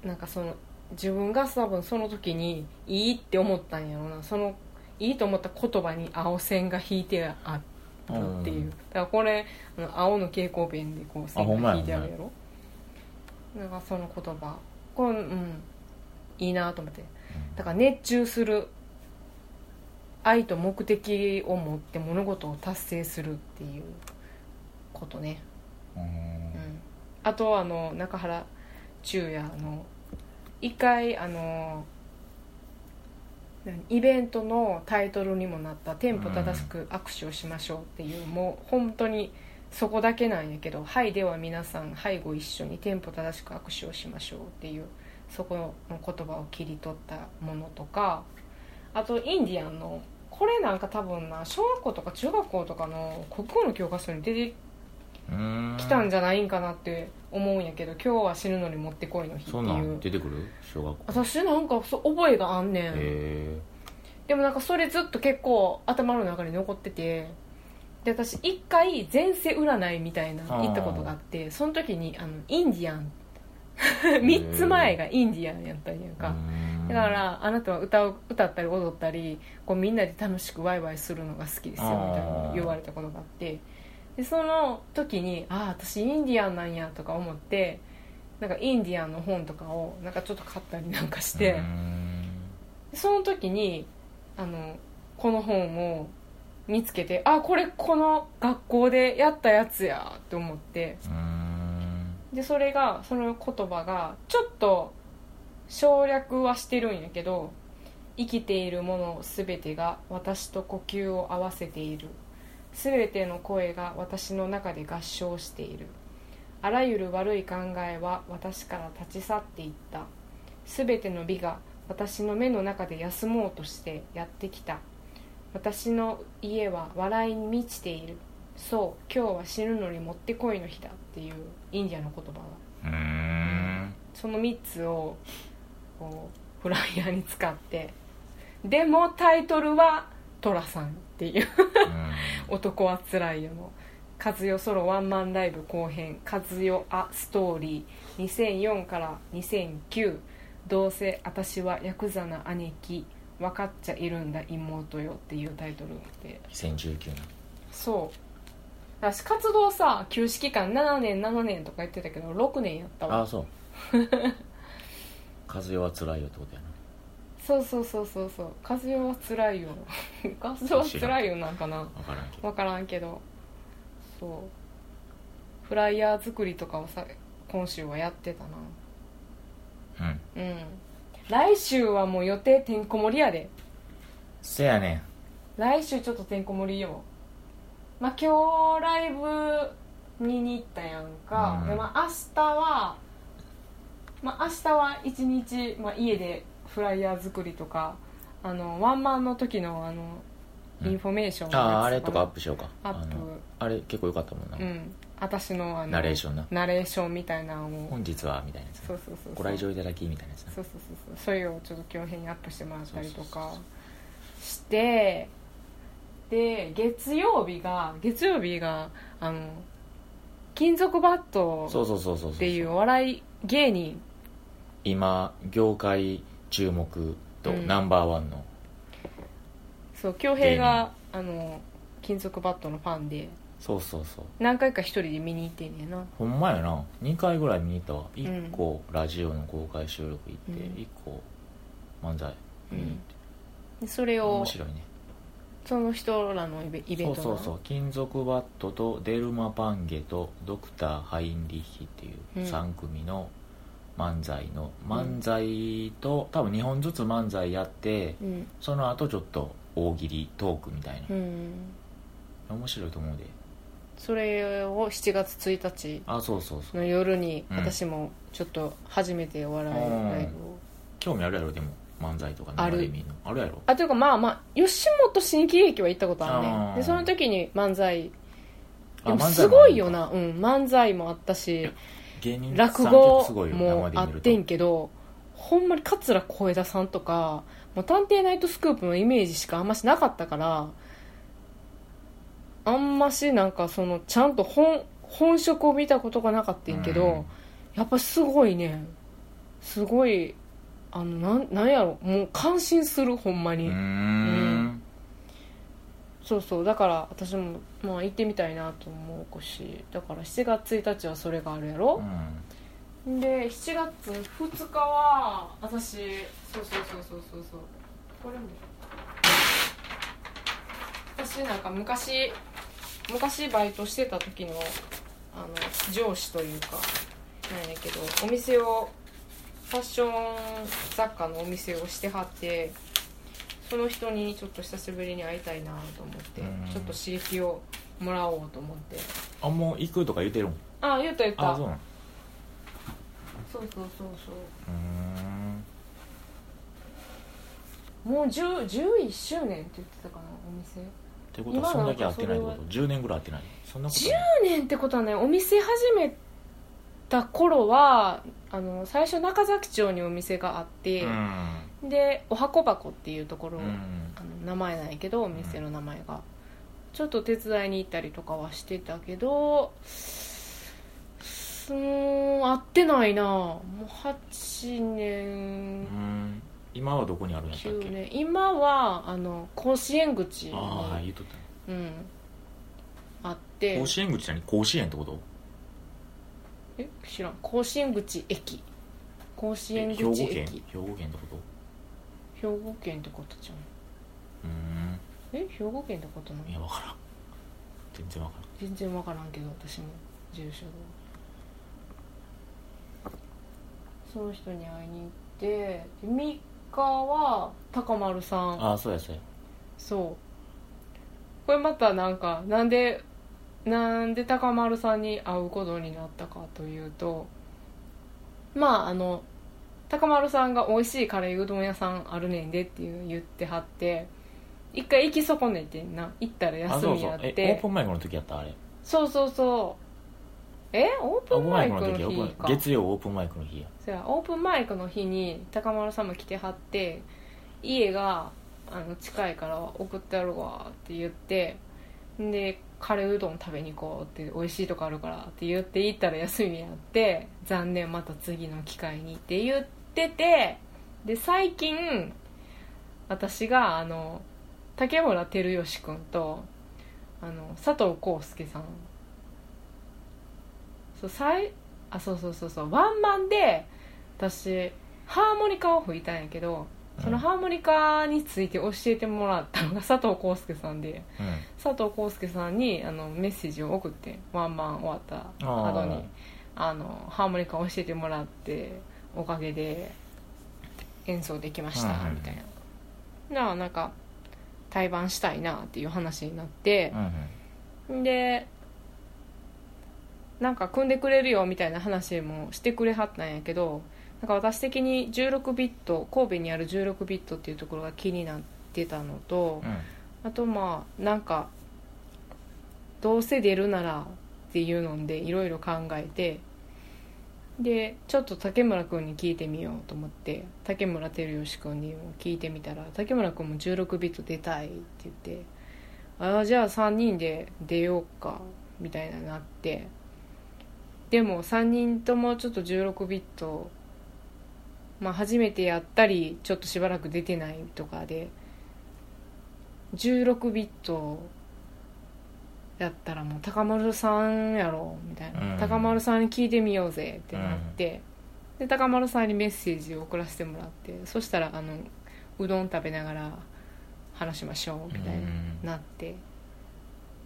[0.03, 0.55] なんかその
[0.91, 4.23] 自分が多分その時にいいって思ったんやろうな。
[4.23, 4.55] その
[4.99, 7.61] いいと思った言葉に青線が引いてあ
[8.09, 8.65] るっていう。
[8.65, 8.71] うん。
[8.71, 9.47] だからこれ
[9.79, 12.31] あの青の蛍光ペンでこう線が引いてあるやろ。
[13.57, 14.57] なんかその言葉。
[14.95, 15.63] これうん。
[16.39, 17.03] いいなと思って。
[17.57, 18.69] だから熱中する
[20.25, 23.83] 愛と目的を持って物事を達成するっていう
[24.93, 25.43] ことね、
[25.97, 26.03] うん。
[26.03, 26.11] うん、
[27.23, 28.45] あとあの中原
[29.03, 29.85] 中也の
[30.61, 31.85] 一回あの
[33.89, 39.33] イベントのタイトルにもなった「テンポ正しく握手をしましょう」っていう、もう本当に
[39.71, 44.85] そこだけなんやけど「はいでは皆さんはいご一緒にテンポ正しく握手をしましょう」っていう
[45.31, 48.25] そこの言葉を切り取ったものとか
[48.95, 50.03] あとインディアンの
[50.43, 54.55] これなんか多分な小学校とか中学校とかの国語の教科書に出て
[55.79, 60.49] きたんじゃないんかなって思うんやけど今日は死ぬのにもってこいの日ってそんなんいう出てくる？
[60.61, 61.05] 小学校。
[61.07, 62.93] 私なんかそう覚えがあんねん。
[62.97, 63.57] へ
[64.27, 67.31] でもなんかそれずっと結構頭の中に残ってて
[68.03, 73.13] で私一回前世占いみたいな行ったことがあってその時にあのインディアン。
[74.03, 76.35] 3つ前がインディアンやったんやんえか
[76.93, 83.61] だからあなたは歌う歌ったり踊ったりこうみんなで楽しくワイワイするのが好きですよみたいな言われたことがあって。
[84.17, 87.81] でその時にああ私インディアンなんやとか思って
[88.41, 91.63] なんかインディアンの本とかをなんかちょっと買ったりなんかして、
[92.91, 93.87] でその時に
[94.37, 94.77] あの
[95.17, 96.09] この本を
[96.67, 100.37] 見つけてあこれこの学校でやったやつやって。
[100.37, 100.99] 思って
[102.33, 104.93] でそれがその言葉がちょっと
[105.73, 107.51] 省略はしてるんやけど
[108.19, 112.09] 生きているもの全てが私と呼吸を合わせている。
[112.75, 115.87] 全ての声が私の中で合唱している。
[116.61, 120.03] あらゆる悪い考えは私から立ち去っていった。
[120.67, 121.59] 全ての美が
[121.89, 124.79] 私の目の中で休もうとしてやってきた。
[125.55, 128.19] 私の家は笑いに満ちている。
[128.57, 131.35] そう今日は死ぬのにもってこいの日だっていう
[131.73, 133.95] インディアの言葉がうん。
[134.13, 135.17] その3つを
[136.03, 137.93] こうフライヤーに使って。
[138.65, 140.07] でもタイトルは
[140.41, 141.47] 「寅さん」っていう
[142.49, 143.73] 「男はつらいよ」の
[144.25, 146.21] 「和代ソロワンマンライブ後編。
[146.31, 150.19] 和代アストーリー」2004から2009
[150.69, 153.05] どうせ私はヤクザな兄貴。
[153.39, 155.91] 分かっちゃいるんだ妹よっていうタイトル
[156.23, 156.41] で。
[156.51, 157.17] 2019年
[157.73, 158.17] そう。
[159.01, 163.17] 私活動さ休止期間7年7年とか言ってたけど6年やったわ。
[163.17, 163.47] ああそう
[165.53, 166.67] 風は辛いよってことやな。
[167.39, 168.53] そうそうそうそうそう。
[168.63, 169.69] 風邪はつらいよ。
[170.41, 171.83] 風邪はつらいよなんかな。
[171.85, 172.43] 分からんけど。
[172.43, 173.21] 分からんけど。
[174.19, 175.67] そう。
[175.69, 177.05] フライヤー作りとかをさ
[177.49, 178.45] 今週はやってた
[180.01, 180.17] な。
[180.37, 180.43] うん。
[180.43, 180.59] うん。
[181.29, 183.51] 来週はもう予定てんこ盛りやで。
[184.41, 184.95] せやね。
[184.95, 185.03] ん
[185.61, 187.03] 来週ちょっとてんこ盛りよ。
[188.01, 189.71] まあ今日ライブ
[190.19, 191.69] 見に行ったやんか、うん。
[191.69, 192.97] でまあ明日は
[194.23, 197.97] まあ明日は一日、まあ、家でフライヤー作りとか
[198.43, 200.03] あのワンマンの時のあの
[200.83, 200.91] うん。
[200.91, 202.69] インフォメーションのやつあああれとかアップしようか。
[202.83, 203.17] アップ。
[203.61, 204.93] あれ結構良かったもんな、うん。
[205.21, 206.47] 私のあのナレーションな。
[206.51, 207.89] ナレーションみたいなのを。
[207.89, 209.35] 本日はみたいなやつそうそうそうそう。
[209.35, 211.17] ご来場いただきみたいなやつなそうそうそう。
[211.17, 213.53] そうそれをちょっと今日編にアップしてもらったりとか
[214.41, 215.29] して
[216.31, 218.89] で月曜日が月曜日が
[219.21, 219.51] あの
[220.57, 222.33] 金属バットそうそうそうそうそう。
[222.33, 224.01] っていうお笑い芸人
[224.85, 227.67] 今業界注目とうん。
[227.67, 228.45] ナンバーワンの、
[229.95, 231.61] そう恭平があの
[232.01, 233.29] 金属バットのファンで
[233.63, 234.25] そうそうそう。
[234.41, 236.05] 何回か一人で見に行ってんねんな。
[236.19, 236.85] ほんまやな。
[237.01, 238.01] 2回ぐらい見に行ったわ。
[238.01, 238.19] ん。
[238.19, 240.75] 1個ラジオの公開収録行って、うん。
[240.75, 241.21] 1個
[242.03, 242.35] 漫才
[242.73, 243.15] 見に行って、
[243.83, 244.83] でそれを面白いね。
[245.65, 247.61] その人らのイベイベントがそうそうそう。
[247.63, 252.43] 金属バットとデルマ・パンゲとドクター・ハインリッヒっていううん。
[252.43, 253.29] 3組の
[253.99, 258.47] 漫才の漫才と多分2本ずつ漫才やってうん。
[258.61, 261.07] その後ちょっと大喜利トークみたいな。
[261.11, 261.53] うん。
[262.51, 263.25] 面白いと思うで。
[263.97, 266.81] それを7月1日あそうそうそう。
[266.81, 267.57] の夜にうん。
[267.59, 270.59] 私もちょっと初めてお笑いライブを、
[270.99, 271.69] 興味あるやろでも
[272.01, 272.79] 漫才とかある。
[272.79, 273.15] 生で見るの。
[273.25, 273.63] あるやろ。
[273.67, 276.69] あというかまあまあ吉本新喜劇は行ったことあるあー。
[276.71, 278.11] ねでその時に漫才
[279.05, 280.09] でもあ漫才もすごいよな。
[280.09, 281.71] うん漫才もあったし
[282.23, 284.91] 芸人落語もあってんけど
[285.35, 287.43] ほんまに桂小枝さんとか
[287.75, 290.69] もう探偵ナイトスクープのイメージしかあんましなかったから
[292.65, 297.25] あんましなんかそのちゃんと本本職を見たことがなかったんけど、うん。
[297.75, 298.83] やっぱすごいね。
[299.61, 300.35] すごい
[300.91, 301.99] あのなんなんやろ。
[302.01, 304.72] もう感心するほんまに、うーん
[306.25, 312.01] そうそうだから私も、まあ、行ってみたいなと思うしだから7月1日はそれがあるやろ、
[313.07, 315.97] で7月2日は私
[316.53, 317.61] そうそうそうそうそうそう。
[318.23, 318.45] これも
[321.17, 322.33] 私なんか昔
[323.13, 324.53] 昔バイトしてた時の
[325.35, 325.49] あの
[325.93, 326.79] 上司というか
[327.51, 328.89] なんやけどお店を
[329.65, 330.13] ファッション
[330.95, 332.71] 雑貨のお店をしてはって
[333.73, 336.71] その人にちょっと久しぶりに会いたいなと思ってうん。
[336.71, 337.63] ちょっと刺激を
[338.01, 338.99] もらおうと思って。
[339.41, 340.55] あもう行くとか言ってるん。
[340.83, 341.53] あ言った言った。
[341.53, 341.77] あそうなん。
[341.77, 341.79] う
[343.51, 344.35] そうそうそうそう。
[348.07, 348.13] ーん。
[348.13, 350.79] もう10 11周年って言ってたかなお店。
[350.79, 350.85] っ
[351.33, 353.43] てことはそんだけ会ってないってこと？10年ぐらい会ってない。
[353.65, 354.21] そんなこと10ない。
[354.43, 356.15] 年ってことはねお店始め
[357.09, 361.07] た頃はあの最初中崎町にお店があって、
[361.83, 363.65] でお箱箱っていうところ、うん。
[363.65, 363.73] うん
[364.15, 366.21] あの名前ないけどお店の名前が、
[366.93, 369.73] ちょっと手伝いに行ったりとかはしてたけど
[371.71, 373.23] うん会ってないな。
[373.23, 375.27] もう8年。
[375.27, 375.31] う
[375.85, 376.43] ん。
[376.75, 378.09] 今はどこにあるんやったっけ？9年。
[378.15, 381.91] 今はあの甲子園口にああはい言っとったうん。
[383.23, 383.79] あって。
[383.79, 385.19] 甲子園口何甲子園ってこと？
[386.79, 387.35] え知らん。
[387.43, 388.63] 甲子園口駅。
[389.37, 390.43] 甲子園え兵庫口県？
[390.45, 392.49] 駅兵庫県ってこと？
[392.49, 393.57] 兵庫県ってことじゃん。
[393.57, 395.45] うーん。
[395.45, 396.49] え兵庫県ってことなの？
[396.49, 396.97] いや分からん。
[397.95, 398.49] 全然分からん。
[398.61, 399.87] 全然分からんけど私も。
[400.33, 400.73] 住所が。
[404.13, 406.39] その人に会いに行ってで3
[406.71, 408.63] 日は高丸さん。
[408.63, 409.21] ああそうやそうや。
[409.79, 411.47] そう。
[411.47, 413.03] これまたなんかなんで
[413.65, 417.27] なんで高丸さんに会うことになったかというと
[418.55, 419.23] まああの
[419.89, 424.07] 高丸さんが美味しいカレーうどん屋さんあるねんでっていう言ってはって
[424.75, 426.11] 一回行き損ねてんな。
[426.19, 427.35] 行ったらあ休みやって。
[427.37, 428.55] えオープンマイクの時やったあれ。
[428.83, 429.77] そうそうそ
[430.73, 430.77] う。
[430.77, 432.49] えオープンマイクの日か。
[432.49, 433.67] 月曜オープンマイクの日や。
[433.85, 437.03] そやオープンマイクの日に高丸さんも来てはって
[437.63, 438.33] 家が
[438.71, 441.57] あの近いから送ってやるわって言って
[442.19, 450.59] でカレーうどん食べに行こうって美味しいとこあるからって言って行ったら休みやって残念また次の機会にって言ってて
[451.05, 452.13] で最近
[453.09, 454.21] 私があの
[454.75, 456.43] 竹村照義君と
[457.21, 458.65] あの佐藤浩介さん。
[461.01, 461.53] そうさい
[461.91, 463.67] あそうそうそうそうワンマンで
[464.19, 464.73] 私
[465.07, 466.67] ハーモニカを吹いたんやけど
[467.01, 471.27] そのハーモニカについて教えてもらったのが佐藤浩介さんでうん。
[471.63, 476.05] 佐藤浩介さんにあのメッセージを送ってワンマン終わった後に
[476.55, 478.81] あのハーモニカを教えてもらって
[479.17, 479.91] おかげで
[481.07, 482.15] 演奏できましたうんうん。
[482.17, 482.43] みたいな。
[483.31, 483.91] だからなんか
[484.71, 486.93] 対バンしたいなっていう話になって
[487.89, 488.03] うんうん。
[488.03, 488.47] で
[490.41, 493.81] なんか組んでくれるよみたいな話もしてくれはったんやけど
[494.23, 498.41] なんか私的に16ビット神戸にある16ビットっていうところが気になっ
[498.73, 499.63] てたのと
[500.23, 501.49] あとまあなんか
[503.01, 504.07] どうせ出るなら
[504.51, 506.39] っていうのでいろいろ考えて
[507.59, 515.45] でちょっと竹村君に聞いてみようと思って竹村照義君にも聞いてみたら竹村君も16ビット出たいって言って
[516.21, 518.41] ああじゃあ3人で出ようか
[518.79, 519.89] みたいななって
[521.11, 523.69] でも3人ともちょっと16ビット
[525.03, 528.31] まあ初めてやったりちょっとしばらく出てないとかで
[529.97, 531.19] 16ビット
[532.79, 535.59] やったらもう高丸さんやろみたいな、うん。
[535.59, 538.01] 高丸さんに聞いてみようぜってなって、
[538.59, 541.75] で高丸さんにメッセージを送らせてもらってそしたらあの
[542.39, 543.31] うどん食べながら
[544.15, 546.15] 話しましょうみたいうんななって。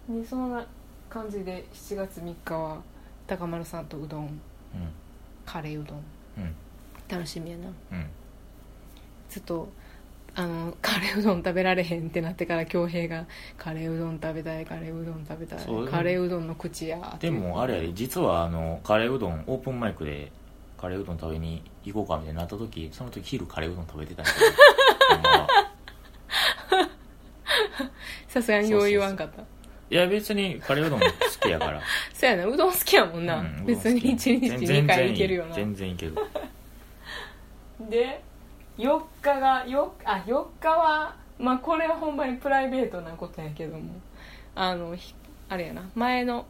[0.09, 0.65] でそんな
[1.09, 2.81] 感じで7月3日は
[3.27, 4.31] 高丸さんとうどんうん。
[5.45, 5.97] カレーうどん。
[6.37, 6.55] うん
[7.09, 7.67] 楽しみやな。
[7.67, 8.05] うん。
[9.29, 9.69] ちょっと
[10.35, 13.25] あの カレーうどん食べられへんってなってから恭平が
[13.57, 15.87] 「カレーうどん食べたいカレーうどん食べたいそう。
[15.87, 20.31] カレーうどんの口や」ってでもあれやで実はあのカレーうどんオープンマイクで
[20.77, 24.45] カレーうどん食べに行こうかみたいになった時その時昼カレーうどん食べてたんやけど。
[25.15, 25.29] ほんま。
[25.31, 25.47] は
[28.27, 29.41] さすがによう言わんかった。
[29.89, 31.05] いや別にカレーうどん好
[31.41, 31.81] きやから。
[32.13, 35.55] そうやなうどん好きやもんな、うん別に1日2回いけるよな。
[35.55, 36.15] 全然いける
[37.79, 38.21] で
[38.77, 43.83] 4日がよあ4日はまあこれはほんまにプライベートなことやけども。
[44.55, 45.13] あのひ
[45.49, 45.89] あれやな。
[45.95, 46.45] 前の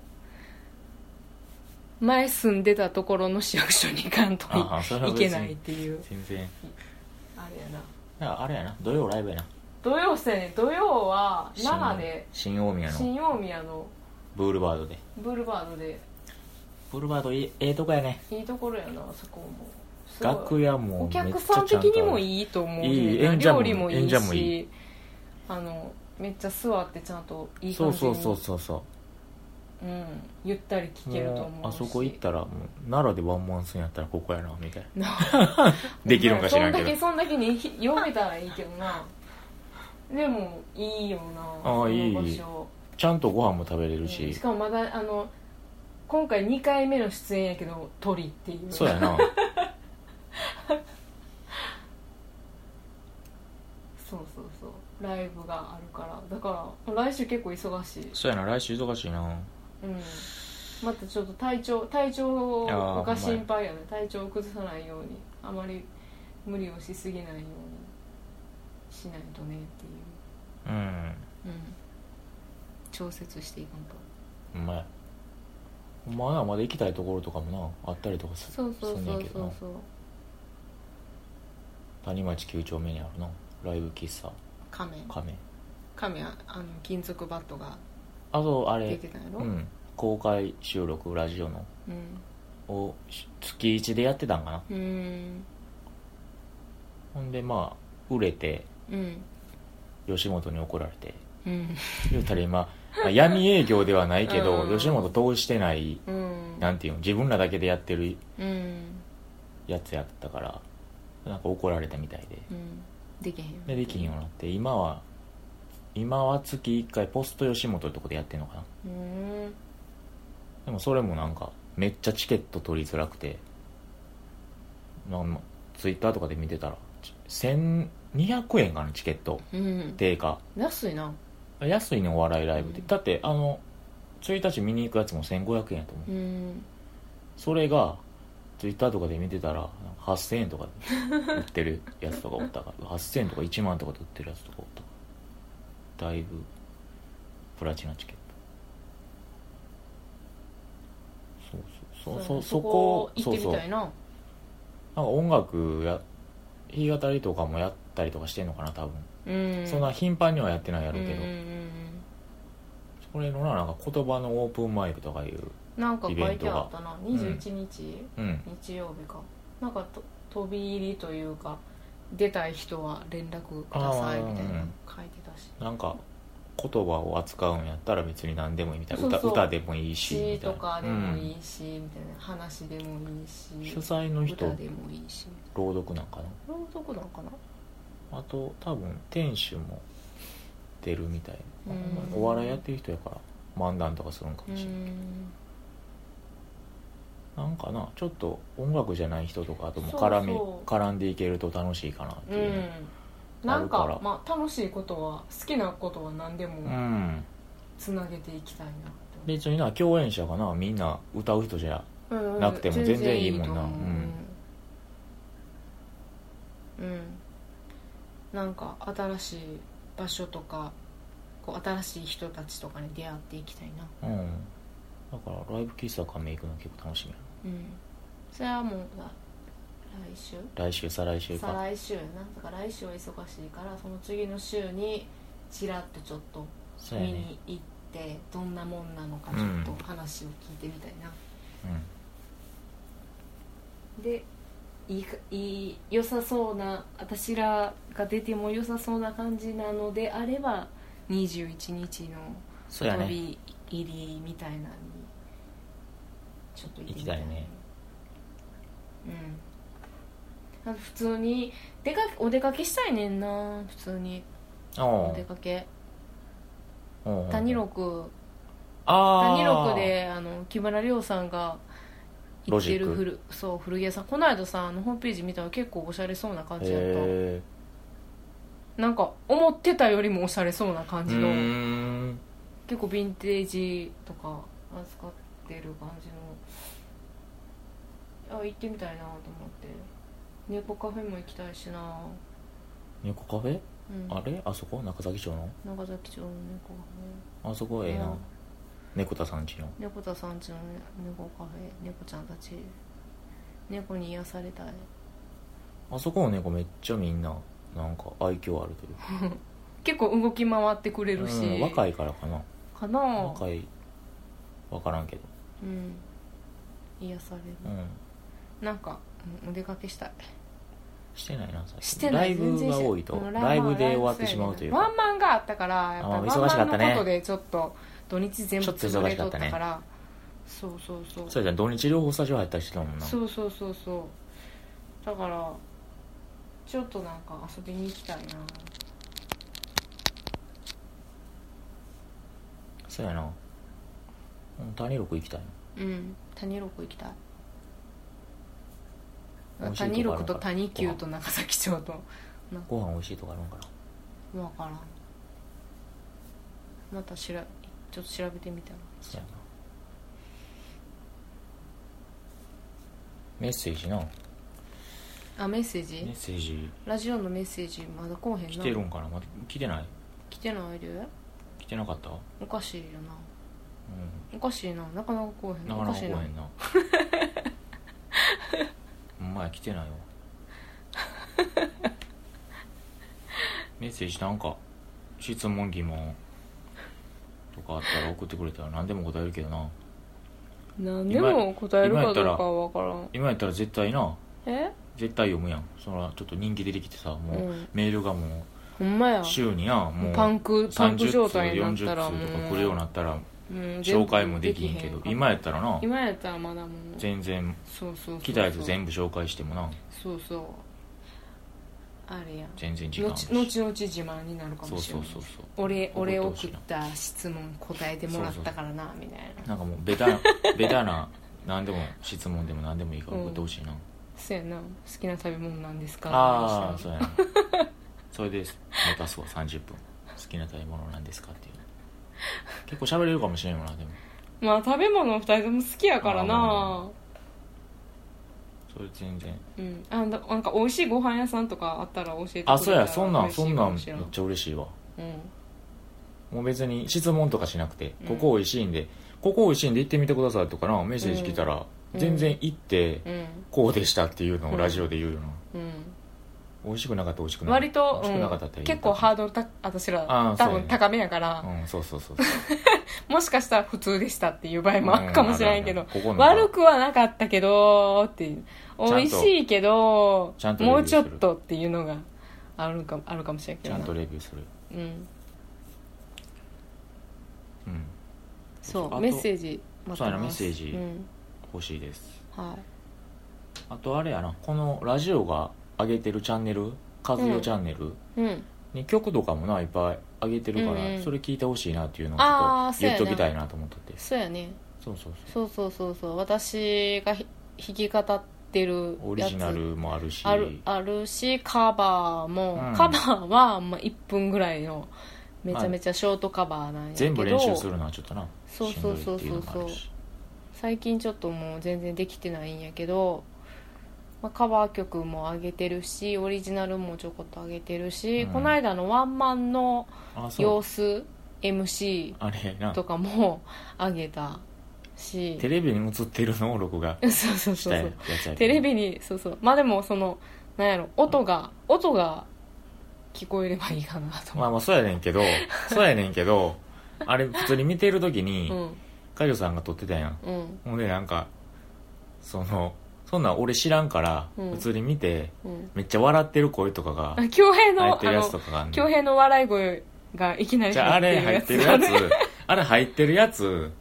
[2.00, 6.00] 前住んでたところの市役所に行かんといああそれは別にいけないっていう。
[6.10, 6.50] 全然。
[7.38, 7.80] あれやな。
[8.20, 8.76] だからあれやな。
[8.82, 9.46] 土曜ライブやな。
[9.84, 12.98] 土曜っすね土曜は奈良で新大宮の。
[12.98, 13.86] 新大宮の
[14.36, 14.98] ブールバードで。
[15.18, 16.00] ブルバードで。
[16.92, 18.22] ブールバードいいええとこやね。
[18.32, 19.48] いいところやなそこも
[20.22, 24.70] 楽屋もお客さん的にもいいいと思ういいね演者も料理もいいし
[25.48, 28.84] あのめっちゃ座ってちゃんといい感じにそうそうそうそ
[29.84, 29.90] うう。
[29.90, 30.06] ん、
[30.44, 32.46] ゆったり聴けると思うあそこ行ったら
[32.90, 35.08] 奈良でワンマンするんやったらここやなみたいな。
[35.08, 35.74] な
[36.06, 36.84] できるんか知らんけど。
[36.84, 39.06] そんだけそんだけにひ読めたらいいけどな。
[40.12, 41.20] でもいいよ
[41.64, 42.42] なああいい。
[42.98, 44.34] ちゃんとご飯も食べれるうんし。
[44.34, 45.28] しかもまだあの
[46.08, 48.72] 今回2回目の出演やけど鳥っていう。
[48.72, 49.16] そうやな
[54.10, 54.70] そうそうそう
[55.02, 56.22] ライブがあるから。
[56.30, 58.10] だから来週結構忙しい。
[58.14, 59.22] そうやな来週忙しいな。
[59.84, 60.02] うん。
[60.84, 62.66] またちょっと体調体調
[63.04, 63.80] が心配やね。
[63.90, 65.10] 体調を崩さないように。
[65.44, 65.84] あまり
[66.46, 67.44] 無理をしすぎないように
[68.90, 69.88] しないとねってい
[70.66, 70.76] う、うん。
[70.76, 71.14] うん、
[72.92, 73.96] 調節していかんと。
[74.54, 74.86] ほんまや。
[76.06, 79.72] ほんまはまだ行きたいところとかもなあったりとかすそうそうそうそうそう。
[82.06, 83.30] 谷町9丁目にあるな。
[83.64, 84.32] ライブ喫茶
[84.78, 85.04] 亀。
[85.10, 85.36] 亀。
[85.96, 87.76] 亀はあの金属バットが。
[88.32, 89.40] あとあ出れてたんやろ？
[89.40, 89.68] うん。
[89.96, 91.66] 公開収録ラジオの。
[91.88, 92.76] うん。
[92.76, 94.64] をし月1でやってたんかな。
[94.70, 95.44] うん。
[97.16, 98.64] ほんでまあ売れて。
[98.92, 99.18] うん。
[100.06, 101.16] 吉本に怒られて。
[101.48, 101.76] うん。
[102.12, 102.70] 言うたら今、ま
[103.06, 104.78] あ闇営業ではないけど、うん。
[104.78, 106.60] 吉本通してないうん。
[106.60, 108.84] なんていうの自分らだけでやってるうん。
[109.66, 110.62] やつやったから
[111.26, 112.38] なんか怒られたみたいで。
[112.52, 112.58] うん
[113.22, 115.02] できへんよでできひんようになって今は
[115.96, 118.64] 今は月1回ポスト吉本ってとこでやってんのかな。
[118.86, 119.54] うん
[120.66, 123.38] でもそれもなんかめっちゃチケット取りづらくて。
[125.10, 125.40] なんま
[125.78, 127.88] ツイッターとかで見てたらち1200
[128.60, 129.40] 円かなチケット。
[129.54, 130.40] うん定価。
[130.58, 131.14] 安いな。
[131.62, 132.88] 安いねお笑いライブって、うん。
[132.88, 133.60] だってあの
[134.22, 136.62] 1日見に行くやつも1500円やと思う、うん。
[137.38, 137.96] それが
[138.58, 142.74] ツイッターとかで見てたら8000円とかで売ってるやつとかおったか。
[142.82, 144.82] ら8000円とか1万とかで売ってるやつとかおった。
[144.82, 144.88] か
[146.06, 146.44] らだいぶ
[147.60, 148.22] プラチナチケット。
[151.52, 151.62] そう
[152.04, 152.24] そう。
[152.24, 153.82] そうそそこ行ってみたいな。
[153.82, 153.90] そう
[154.96, 155.04] そう。
[155.04, 156.02] なんか音楽や
[156.70, 158.92] 弾き語りとかもやったりとかしてんのかな多分、
[159.60, 159.68] うん。
[159.68, 161.22] そんな頻繁にはやってないやろうけど、
[163.14, 166.98] それのななんか言葉のオープンマイクとかいうなんか書いてあったな。
[167.04, 168.42] 21日、うん。
[168.62, 169.20] 日曜日か。
[169.62, 171.58] なんかと飛び入りというか
[172.14, 175.50] 出たい人は連絡くださいみたいなの書いてたし。
[175.60, 175.96] なんか
[176.60, 179.08] 言葉を扱うんやったら別に何でもいいみたいな。
[179.08, 182.20] 歌歌でもいいしみ詩とかでもいうんいし、みたいな。
[182.20, 185.28] 話でもいいし主催の人歌でもいいし。
[185.56, 187.30] 朗読なんか朗読なんかな？
[188.12, 189.80] なあと多分店主も
[190.82, 191.36] 出るみたい
[191.68, 192.22] うん。
[192.22, 193.18] お笑いやってる人やから
[193.56, 194.88] 漫談とかするんかうもしれない、ん
[197.38, 202.70] なんかなちょっと音楽じゃない人とかともそう絡みそう絡んでいけると楽しいかなってういう、ん
[203.44, 203.60] なん。
[203.60, 207.24] あるかまあ楽しいことは好きなことは何でもうん。
[207.78, 208.80] つなげていきたいなって。
[209.28, 212.40] 別にな共演者がなみんな歌う人じゃ思ううん。
[212.40, 213.54] なくても全然いいもんな。
[213.54, 213.70] と思う。
[216.80, 217.02] うん、うん。
[218.34, 219.60] なんか新しい
[219.96, 220.72] 場所とか
[221.46, 223.70] こう新しい人たちとかに出会っていきたい
[224.02, 224.10] な。
[224.10, 224.30] うん。
[225.12, 227.66] だからライブ喫茶亀行くの結構楽しみやうん。
[228.32, 229.04] それはもうだ
[230.14, 230.38] 来週？
[230.56, 232.08] 来週再来週再か来週やな。
[232.36, 233.02] だから来週は忙し
[233.46, 235.08] いからその次の週に
[235.50, 236.48] ちらっとちょっと見
[236.78, 237.12] そうやね。
[237.12, 241.10] に行ってどんなもんなのかちょっと話を聞いてみたいな、
[244.04, 244.24] で
[244.88, 250.68] いいかいい良さそうな私らが出ても良さそうな感じなのであれば
[251.10, 252.20] 21日の
[252.70, 253.06] そうやね。
[253.06, 254.70] 飛び入りみたいなのに
[256.58, 257.46] ちょっと行きたいね。
[260.66, 260.74] うん。
[260.74, 263.64] 普通に出かけお出かけしたいねんな。
[263.68, 264.24] 普通に。
[264.80, 265.68] おお出かけ。
[267.06, 268.10] お谷六。
[268.88, 271.58] 谷六であの木村亮さんが
[272.48, 274.06] 行ってる古そう古着屋さん。
[274.06, 277.42] この間さあのホームページ見たら結構おしゃれそうな感じやった、へ
[278.78, 282.20] なんか思ってたよりもおしゃれそうな感えじの、ん。
[282.66, 284.42] 結構ヴィンテージとか
[284.76, 285.12] 扱っ
[285.48, 286.14] てる感じの
[288.30, 289.20] あ行ってみたいなと思っ
[289.62, 289.68] て。
[290.50, 292.00] 猫カフェも行きたいしな。
[293.04, 293.60] 猫カフェ？
[293.90, 294.18] うん。
[294.18, 294.42] あれ？
[294.46, 294.82] あそこ？
[294.82, 295.50] 中崎町の？
[295.66, 296.74] 長崎町の猫
[297.44, 298.06] カあそこええな。
[298.06, 298.18] うん。
[298.96, 299.68] 猫田さんちの？
[299.68, 300.58] フェ猫田さんちの
[301.06, 301.86] 猫カフェ。
[301.86, 302.56] 猫ちゃんたち。
[303.70, 304.68] 猫に癒されたい。
[305.92, 307.36] あそこの猫めっちゃみんな
[307.76, 309.36] なんか愛嬌あるというか。
[309.84, 312.42] 結構動き回ってくれるし、うん若いからかな。
[312.74, 313.00] かな。
[313.00, 313.68] 若い。
[314.70, 315.22] 分からんけど。
[315.64, 315.94] うん。
[317.00, 317.88] 癒される、うん
[318.62, 318.98] なんか、
[319.44, 320.12] うんお出かけしたい。
[321.16, 321.82] してないな最近。
[321.82, 322.30] してない。
[322.30, 323.14] ライブが多いと。
[323.14, 324.78] うんライブで終わってしまうというか。
[324.78, 326.86] ワンマンがあったからやっぱワン忙しかったね。
[326.86, 327.76] マンのことでちょっと
[328.08, 329.82] 土日全部潰れとったから。
[330.48, 331.30] そうそうそう。
[331.30, 333.06] そうじゃん土日両方スタジオ入ったりしてたもんな。
[333.06, 334.08] そうそうそうそ
[335.04, 335.06] う。
[335.06, 335.52] だから
[336.66, 338.24] ちょっとなんか遊びに行きたいな。
[342.88, 343.30] そうやな。
[344.60, 345.42] うん谷六行きたい。
[345.80, 347.10] うん谷六行きたい
[349.76, 352.02] 谷六と谷九と長崎町と。
[352.70, 353.58] ご飯美味しいとかあるんか
[354.36, 354.42] な。
[354.42, 354.80] 分からん。
[356.92, 357.44] またしら
[357.92, 359.34] ちょっと調べてみたらそうやな。
[363.40, 364.02] メッセージな。
[365.40, 366.04] あメッセージ？
[366.06, 366.70] メッセージ。
[366.86, 368.50] ラジオのメッセージまだ来おへんな。
[368.50, 369.10] 来てるんかな？
[369.10, 369.86] まだ来てない？
[370.30, 370.88] 来てないで。
[371.60, 372.12] 来てなかった？
[372.42, 373.14] おかしいよな。
[374.34, 374.84] うおかしいな。
[374.96, 376.50] なかなか来おへんんなかなか来おへんな
[379.20, 379.86] ほんまや来てないわ。
[383.80, 384.56] メッセージなんか
[385.20, 386.16] 質問疑問。
[387.58, 389.68] とかあったら送ってくれたら何でも答えるけどな。
[390.80, 393.10] 何でも答えるかどうかは分からん。
[393.14, 394.72] 今やったら絶対なえ？
[394.96, 395.64] 絶対読むやん。
[395.84, 397.68] そらちょっと人気出てきてさもう、うん。
[397.74, 398.44] メールがも
[398.78, 399.22] ほんまや。
[399.22, 405.80] う週になもうパンクパンク30状通態になった40ら通とか来るようになったらうん紹介もできへんけど今やったらな。
[405.82, 406.70] 今やったらまだもう。
[406.98, 409.70] 全然そうそうそう来たやつ全部紹介してもな。
[409.92, 410.42] そうそう。
[412.10, 412.48] あれや。
[412.56, 415.08] 全然時間後々自慢になるかそうもしれない。
[415.08, 419.48] そうそうそう俺俺送った質問答えてもらったからなみたいな。
[419.48, 420.20] なんかもうベタな
[420.58, 421.08] ベタな
[421.46, 423.74] 何でも質問でも何でもいいから送ってほしいな、
[424.18, 424.58] そうやな。
[424.58, 424.62] 好
[425.00, 426.10] きな食べ物なんですか？
[426.14, 427.10] ああそうやな。
[428.12, 428.52] それで持
[428.98, 429.76] たすわ30分。
[429.76, 431.56] 好きな食べ物なんですかっていう
[432.66, 433.90] 結構喋れるかもしれんよなでも。
[434.42, 436.88] まあ食べ物二人とも好きやからな。
[438.74, 439.40] それ全然。
[439.58, 439.84] うん。
[439.90, 444.68] あだなんか美味しいご飯屋さんとかあったら教えてくれたらあそうやそんなんそんなんめっちゃ嬉しいわ。
[444.98, 446.38] うん。
[446.38, 448.08] もう別に質問とかしなくて、うん。
[448.08, 448.88] ここ美味しいんで
[449.22, 452.00] ここ美味しいんで行ってみてくださいとかなメッセージ来たら、うん。
[452.00, 453.26] 全然行って、うん。
[453.50, 455.32] こうでしたっていうのうんをラジオで言うよな、うん
[456.68, 462.18] 美味しくなかったら美味しくなかった割と、うん結構ハードルた私ら多分高めやから、うんそうそうそう
[463.12, 468.44] もしかしたら普通でしたっていう場合もあるかもしれないけど、うん悪くはなかったけどっていう。
[468.80, 471.96] 美味しいけどもうちょっとっていうのが
[472.58, 474.44] あるかあるかもしれんけちゃんどなとレビューする。
[474.72, 474.80] うん。
[474.80, 474.84] う
[477.76, 477.84] ん。
[478.62, 480.44] そうメッセージ待ってそうやなます。
[480.44, 481.06] メッセージうん。
[481.54, 482.22] 欲しいです。
[482.36, 482.60] はい。
[483.70, 486.74] あとあれやなこのラジオが上げてるチャンネル
[487.08, 488.44] 和代チャンネルうん。
[488.74, 491.04] に曲とかもないっぱい上げてるから、うんうん。
[491.04, 493.94] それ聞いてほしいなっていうのをちょっとあーそうやっときたいなと思っとって。
[493.98, 494.50] そうやね。
[494.84, 495.50] そうそうそう。
[495.50, 496.18] そうそうそうそう。
[496.18, 497.26] 私がひ
[497.60, 500.26] 弾き語ってるオリジナルもあるし。
[500.26, 502.74] あるあるしカバーも、うん。
[502.76, 504.88] カバーはまあ1分ぐらいの
[505.44, 506.96] めちゃめちゃショートカバーなんやけど。
[506.98, 508.28] 全部練習するのはちょっとな。
[508.48, 509.20] そうそうそうそうそう。
[509.20, 509.90] しんどいっていのもあるし。
[510.54, 513.24] 最近ちょっともう全然できてないんやけど、
[514.22, 518.32] まあ、カバー曲も上げてるしオリジナルもちょこっと上げてるし、うん。
[518.32, 520.46] この間のワンマンのあそう。
[520.46, 521.06] 様子
[521.42, 523.42] MC あれなとかも
[523.78, 524.40] 上げた
[524.96, 525.38] し。
[525.40, 526.54] テレビに映ってるの？
[526.54, 526.98] を録画。
[527.04, 529.38] そうそうそうしたやそうつやけどテレビにそうそう。
[529.42, 530.18] まあでもその
[530.58, 532.26] なんやろ音が音が
[533.14, 535.22] 聞こえればいいかなと思まあまあそうやねんけど
[535.70, 536.56] そうやねんけど
[537.06, 538.78] あれ普通に見てる時にううん。
[539.14, 540.18] カジョさんが撮ってたやん。
[540.24, 540.60] うん。
[540.66, 541.28] ほんでなんか
[542.22, 542.74] その
[543.10, 544.52] そんなん俺知らんからうん。
[544.52, 545.72] 普通に見てうん。
[545.74, 548.74] めっちゃ笑ってる声とかがあ恭平入のあってるやつとのかがあんねん。
[548.74, 549.84] 恭平の笑い声
[550.16, 551.84] がいきなりじゃああれ入ってるやつ。
[552.48, 553.72] あれ入ってるやつ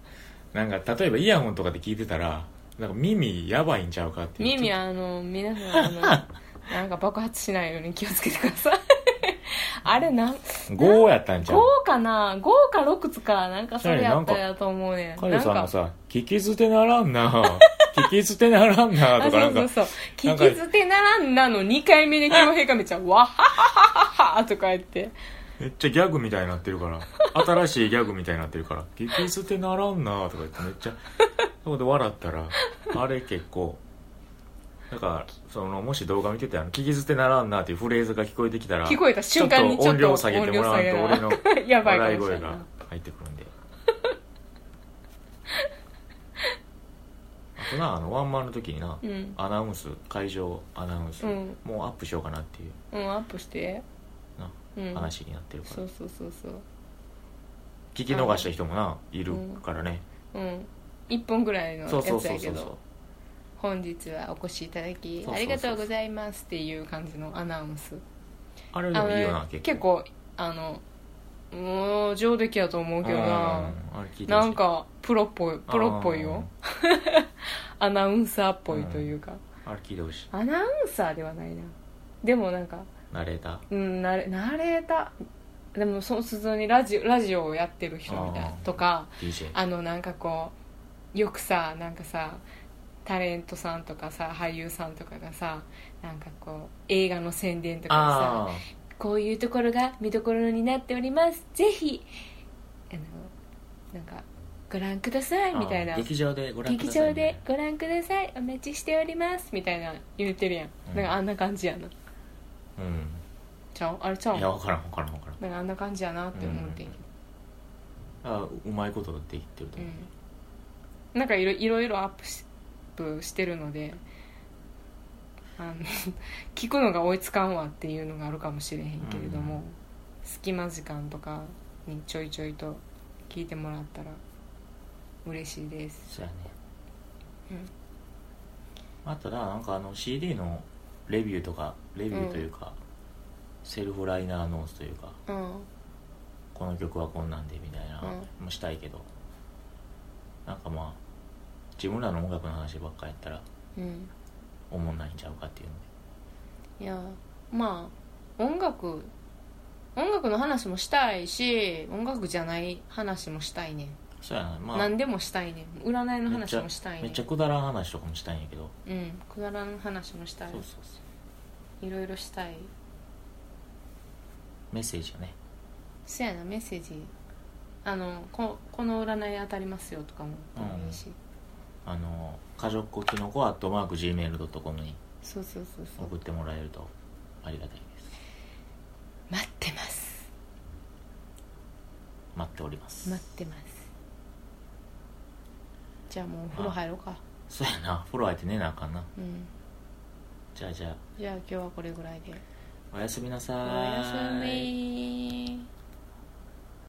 [0.53, 2.45] なんか例えばイヤホンとかで聞いてたら
[2.79, 4.49] なんか耳やばいんちゃうかっていう。
[4.57, 6.01] 耳あの皆さんあの
[6.71, 8.79] なんか爆発しないように気をつけてください。
[9.85, 15.17] あれなん5やったんちゃ5うかな5か6つかなんかそれやったやと思うねん。
[15.17, 17.33] カジなさんがさ「聞き捨てならんな
[17.97, 19.61] 聞き捨てならんなあとかなんか。
[19.61, 19.95] そうそうそう。
[20.17, 25.11] 聞き捨てならんなの2回目で恭平がめっちゃ「わはははは」とか言って
[25.59, 27.01] めっちゃギャグみたいになってるから
[27.45, 30.93] 新しいギャグみたいになってるから「聞き捨てならんな」とか言ってめっちゃ
[31.65, 32.45] そこで笑ったら
[32.95, 33.79] あれ結構
[34.91, 41.29] だからそのもし動画見てたら「聞き捨てならんな」っていうフレーズが聞こえてきたら聞こえた瞬間にちょっと音量下げてもらわんと俺の
[41.85, 42.59] 笑い声が
[42.91, 43.47] 入ってくるんで
[47.67, 49.35] あとなあのワンマンの時にな、うん。
[49.37, 51.57] アナウンス会場アナウンス、うん。
[51.65, 52.71] もうアップしようかなっていう。
[52.93, 53.83] うんアップして。
[54.39, 54.95] な、うん。
[54.95, 55.75] 話になってるから。
[55.77, 56.53] そうそうそうそう。
[57.95, 59.25] 聞き逃した人もない。
[59.25, 60.01] るからね、
[60.35, 60.67] うん。
[61.09, 62.53] 1本ぐらいのやつそうそうやそうそう。
[62.53, 62.79] けど
[63.57, 67.97] 本日はお越しいただきそうそうそうありがとうございますっていう感じのアナウンス。
[68.73, 70.05] あれでもいいよな結構結構
[70.37, 70.81] あの
[71.53, 73.25] もう上出来やと思うけどな。
[73.25, 73.27] うん。
[73.27, 74.45] あれ聞いてほしい。
[74.45, 76.45] なんかプロっぽいプロっぽいよ
[77.79, 79.33] アナウンサーっぽいというか、
[79.65, 80.29] あれ聞いてほしい。
[80.33, 81.63] アナウンサーではないな。
[82.25, 82.79] でもなんか
[83.13, 83.59] ナレーター？
[83.71, 85.79] うんナレナレーター。
[85.79, 90.51] でもそう普通にラジオラジオをやってる人みたいなあーとか DJ あのなんかこ
[91.15, 92.39] うよくさなんかさ
[93.05, 95.63] タレントさんとかさ俳優さんとかがさ
[96.03, 96.59] なんかこう
[96.89, 98.59] 映画の宣伝とかあさ
[98.99, 101.45] こういうところが見どころになっております。
[101.53, 102.03] ぜひ
[102.91, 103.01] あの
[103.93, 104.23] なんか
[104.71, 105.97] ご覧くださいーみたいな。
[105.97, 110.97] 劇場でご覧く劇ださい場でご覧くださいお待ちしておりますみたいな言ってるやん、うん。
[110.97, 111.87] なんかあんな感じやな。
[111.87, 111.91] う
[113.73, 113.99] ちゃう？
[114.01, 114.37] あれちゃう？
[114.37, 115.41] んいや分からん分からん分からん。
[115.41, 116.85] なんかあんな感じやなって思って。
[116.85, 116.87] ん。
[116.87, 116.93] け
[118.25, 119.77] あうまいことできてると。
[119.77, 119.95] ど、思う、
[121.15, 122.45] うん、なんかいろいろいろアップし
[122.97, 123.95] アップしてるので
[125.59, 125.75] あの
[126.57, 129.63] 聞くのが追いつかんわっていうのがあるかもしれへんけれども、うん。
[130.25, 131.45] 隙間時間とか
[131.87, 132.77] にちょいちょいと
[133.29, 134.11] 聞いてもらったら
[135.27, 136.17] 嬉しいです。
[136.17, 136.37] そうやね。
[139.07, 139.11] うん。
[139.11, 140.61] あとななんかあの CD の
[141.09, 142.73] レビューとかレビューというか、
[143.63, 145.53] セルフライナーノースというかうん。
[146.55, 148.03] この曲はこんなんでみたいな、
[148.41, 149.05] うもしたいけど
[150.47, 150.93] なんかまあ
[151.77, 153.41] 自分らの音楽の話ばっかやったら
[153.77, 154.09] うん。
[154.71, 155.87] おもんないんちゃうかっていうので。
[156.85, 157.01] いや
[157.53, 157.89] ま
[158.39, 159.03] あ音楽
[159.97, 163.89] 音楽の話もしたいし音楽じゃない話もしたいねん、
[164.27, 164.59] そうやな。
[164.59, 165.89] まあ何でもしたいねん。
[165.89, 167.03] 占いの話もしたいねん。
[167.05, 170.51] めっちゃくだらん話とかもしたいんやけど、うんくだらん話もしたい。
[170.51, 170.99] そうそうそ
[171.81, 171.87] う。
[171.87, 172.57] いろいろしたい。
[174.73, 175.33] メッセージをね。
[176.05, 177.01] そやなメッセージ。
[177.85, 180.31] あのここの占い当たりますよとかも
[180.85, 181.13] いいし、
[181.87, 186.07] あのかじょっこきのこアットマーク Gmail.com にそうそうそうそう。
[186.07, 186.85] 送ってもらえると
[187.45, 188.11] ありがたいです。
[189.31, 190.29] 待ってます。
[192.35, 193.09] 待っております。
[193.09, 193.76] 待ってます
[196.17, 197.15] じゃあもうお風呂入ろうか。
[197.47, 198.03] そうやな。
[198.07, 199.05] 風呂入って寝なあかんな。
[199.19, 199.47] うん。
[200.55, 200.97] じゃあじゃあ。
[201.19, 202.33] じゃあ今日はこれぐらいで。
[202.91, 203.57] おやすみなさい。
[203.99, 205.67] やすみ